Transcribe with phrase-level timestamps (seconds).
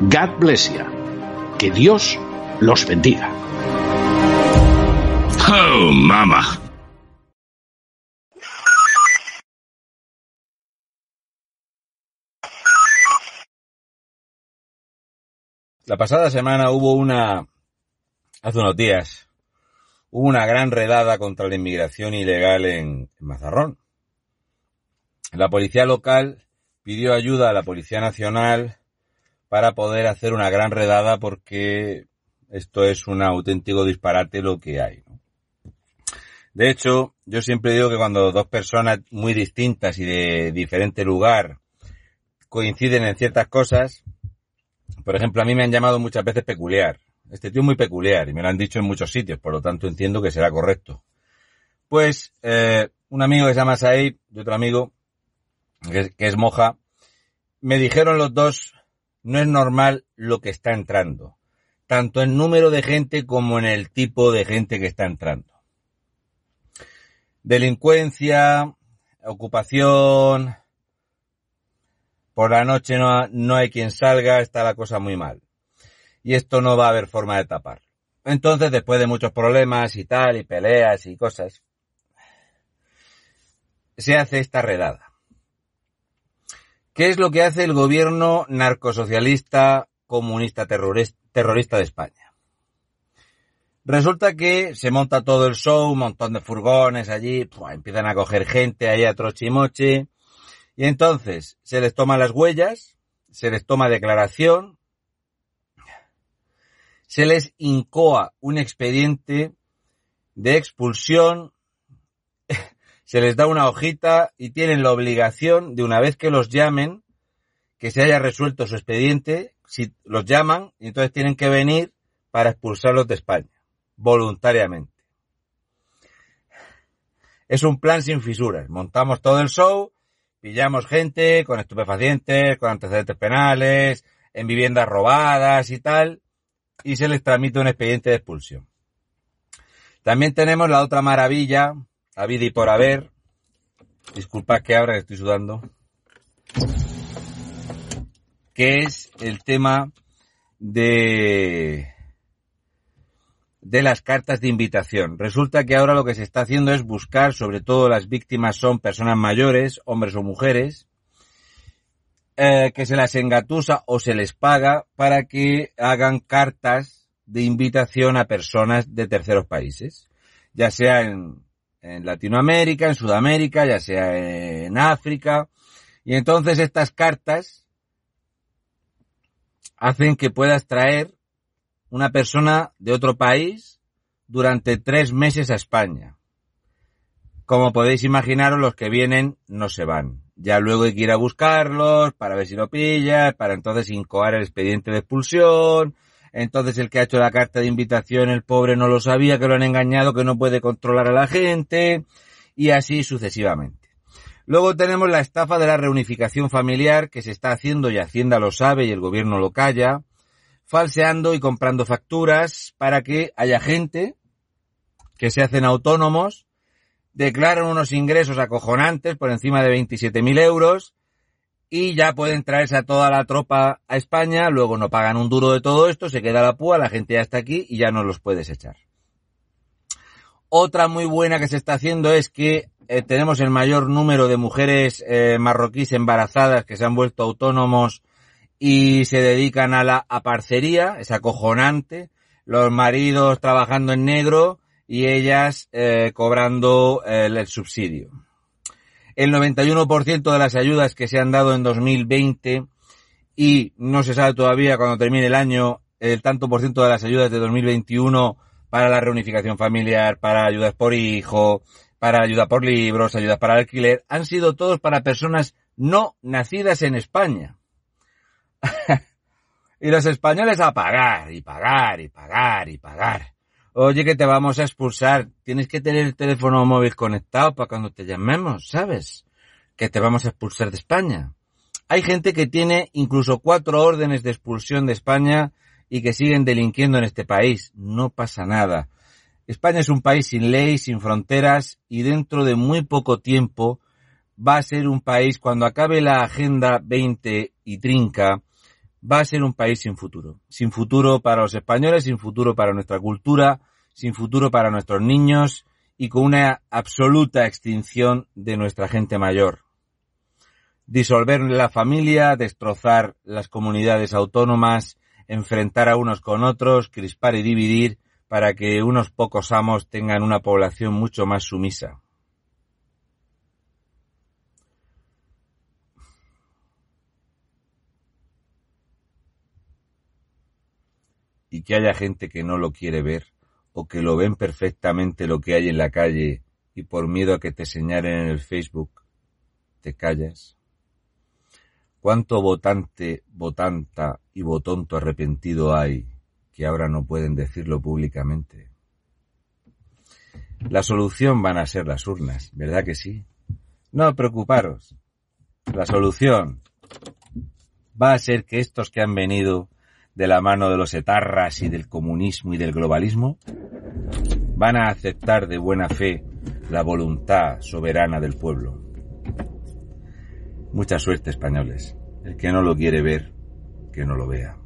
[0.00, 0.84] God bless you.
[1.58, 2.18] Que Dios
[2.60, 3.30] los bendiga.
[5.48, 6.58] Oh, mama.
[15.86, 17.46] La pasada semana hubo una,
[18.40, 19.28] hace unos días,
[20.10, 23.78] hubo una gran redada contra la inmigración ilegal en, en Mazarrón.
[25.32, 26.46] La policía local
[26.82, 28.78] pidió ayuda a la Policía Nacional
[29.52, 32.06] para poder hacer una gran redada porque
[32.48, 35.02] esto es un auténtico disparate lo que hay.
[36.54, 41.58] De hecho, yo siempre digo que cuando dos personas muy distintas y de diferente lugar
[42.48, 44.02] coinciden en ciertas cosas,
[45.04, 46.98] por ejemplo, a mí me han llamado muchas veces peculiar.
[47.30, 49.60] Este tío es muy peculiar y me lo han dicho en muchos sitios, por lo
[49.60, 51.02] tanto entiendo que será correcto.
[51.88, 54.92] Pues eh, un amigo que se llama Said y otro amigo
[55.90, 56.78] que es Moja,
[57.60, 58.72] me dijeron los dos,
[59.22, 61.36] no es normal lo que está entrando,
[61.86, 65.52] tanto en número de gente como en el tipo de gente que está entrando.
[67.42, 68.74] Delincuencia,
[69.24, 70.56] ocupación,
[72.34, 75.42] por la noche no, no hay quien salga, está la cosa muy mal.
[76.22, 77.82] Y esto no va a haber forma de tapar.
[78.24, 81.62] Entonces, después de muchos problemas y tal, y peleas y cosas,
[83.96, 85.11] se hace esta redada.
[86.94, 92.34] ¿Qué es lo que hace el gobierno narcosocialista comunista terrorista, de España?
[93.86, 98.44] Resulta que se monta todo el show, un montón de furgones allí, empiezan a coger
[98.44, 100.08] gente ahí a trochimoche,
[100.76, 102.98] y entonces se les toma las huellas,
[103.30, 104.78] se les toma declaración,
[107.06, 109.54] se les incoa un expediente
[110.34, 111.54] de expulsión,
[113.12, 117.02] se les da una hojita y tienen la obligación de una vez que los llamen,
[117.76, 121.92] que se haya resuelto su expediente, si los llaman, entonces tienen que venir
[122.30, 123.50] para expulsarlos de España,
[123.96, 124.94] voluntariamente.
[127.48, 128.70] Es un plan sin fisuras.
[128.70, 129.92] Montamos todo el show,
[130.40, 136.22] pillamos gente con estupefacientes, con antecedentes penales, en viviendas robadas y tal,
[136.82, 138.66] y se les tramita un expediente de expulsión.
[140.02, 141.74] También tenemos la otra maravilla,
[142.14, 143.10] a vida y por haber.
[144.14, 145.62] Disculpad que ahora estoy sudando.
[148.52, 149.92] Que es el tema
[150.58, 151.88] de
[153.62, 155.18] de las cartas de invitación.
[155.18, 158.80] Resulta que ahora lo que se está haciendo es buscar, sobre todo las víctimas son
[158.80, 160.88] personas mayores, hombres o mujeres,
[162.36, 168.16] eh, que se las engatusa o se les paga para que hagan cartas de invitación
[168.16, 170.10] a personas de terceros países,
[170.52, 171.44] ya sea en,
[171.82, 175.48] en Latinoamérica, en Sudamérica, ya sea en África.
[176.04, 177.66] Y entonces estas cartas
[179.76, 181.14] hacen que puedas traer
[181.90, 183.80] una persona de otro país
[184.28, 186.16] durante tres meses a España.
[187.44, 190.22] Como podéis imaginaros, los que vienen no se van.
[190.36, 194.34] Ya luego hay que ir a buscarlos para ver si lo pillas, para entonces incoar
[194.34, 195.94] el expediente de expulsión.
[196.32, 199.48] Entonces el que ha hecho la carta de invitación, el pobre no lo sabía, que
[199.48, 202.04] lo han engañado, que no puede controlar a la gente,
[202.56, 203.88] y así sucesivamente.
[204.46, 208.50] Luego tenemos la estafa de la reunificación familiar que se está haciendo y Hacienda lo
[208.50, 210.02] sabe y el gobierno lo calla,
[210.64, 214.16] falseando y comprando facturas para que haya gente
[215.16, 216.46] que se hacen autónomos,
[217.12, 220.94] declaran unos ingresos acojonantes por encima de 27.000 euros
[221.74, 225.52] y ya pueden traerse a toda la tropa a España, luego no pagan un duro
[225.52, 228.04] de todo esto, se queda la púa, la gente ya está aquí y ya no
[228.04, 228.76] los puedes echar.
[230.50, 234.36] Otra muy buena que se está haciendo es que eh, tenemos el mayor número de
[234.36, 238.02] mujeres eh, marroquíes embarazadas que se han vuelto autónomos
[238.58, 242.10] y se dedican a la aparcería, es acojonante,
[242.44, 248.10] los maridos trabajando en negro y ellas eh, cobrando el, el subsidio.
[249.16, 252.64] El 91% de las ayudas que se han dado en 2020
[253.36, 257.04] y no se sabe todavía cuando termine el año el tanto por ciento de las
[257.04, 258.36] ayudas de 2021
[258.70, 261.62] para la reunificación familiar, para ayudas por hijo,
[261.98, 266.96] para ayuda por libros, ayudas para alquiler, han sido todos para personas no nacidas en
[266.96, 267.58] España.
[269.80, 273.31] y los españoles a pagar, y pagar, y pagar, y pagar.
[273.74, 275.30] Oye, que te vamos a expulsar.
[275.44, 279.24] Tienes que tener el teléfono móvil conectado para cuando te llamemos, ¿sabes?
[279.76, 281.32] Que te vamos a expulsar de España.
[281.88, 285.52] Hay gente que tiene incluso cuatro órdenes de expulsión de España
[285.88, 287.72] y que siguen delinquiendo en este país.
[287.74, 288.88] No pasa nada.
[289.46, 293.80] España es un país sin ley, sin fronteras y dentro de muy poco tiempo
[294.36, 298.42] va a ser un país, cuando acabe la Agenda 20 y trinca,
[299.02, 300.40] va a ser un país sin futuro.
[300.48, 303.60] Sin futuro para los españoles, sin futuro para nuestra cultura,
[303.94, 305.66] sin futuro para nuestros niños
[305.96, 309.60] y con una absoluta extinción de nuestra gente mayor.
[310.86, 317.98] Disolver la familia, destrozar las comunidades autónomas, enfrentar a unos con otros, crispar y dividir
[318.28, 322.00] para que unos pocos amos tengan una población mucho más sumisa.
[331.62, 333.26] Que haya gente que no lo quiere ver
[333.72, 336.42] o que lo ven perfectamente lo que hay en la calle
[336.74, 339.02] y por miedo a que te señalen en el Facebook,
[339.80, 340.56] te callas?
[342.00, 346.08] ¿Cuánto votante, votanta y votonto arrepentido hay
[346.52, 348.70] que ahora no pueden decirlo públicamente?
[350.58, 353.24] La solución van a ser las urnas, ¿verdad que sí?
[353.90, 354.96] No preocuparos.
[355.72, 356.62] La solución
[358.00, 359.68] va a ser que estos que han venido
[360.14, 363.38] de la mano de los etarras y del comunismo y del globalismo,
[364.56, 366.24] van a aceptar de buena fe
[366.70, 368.82] la voluntad soberana del pueblo.
[370.72, 371.96] Mucha suerte, españoles.
[372.24, 373.32] El que no lo quiere ver,
[373.92, 374.61] que no lo vea.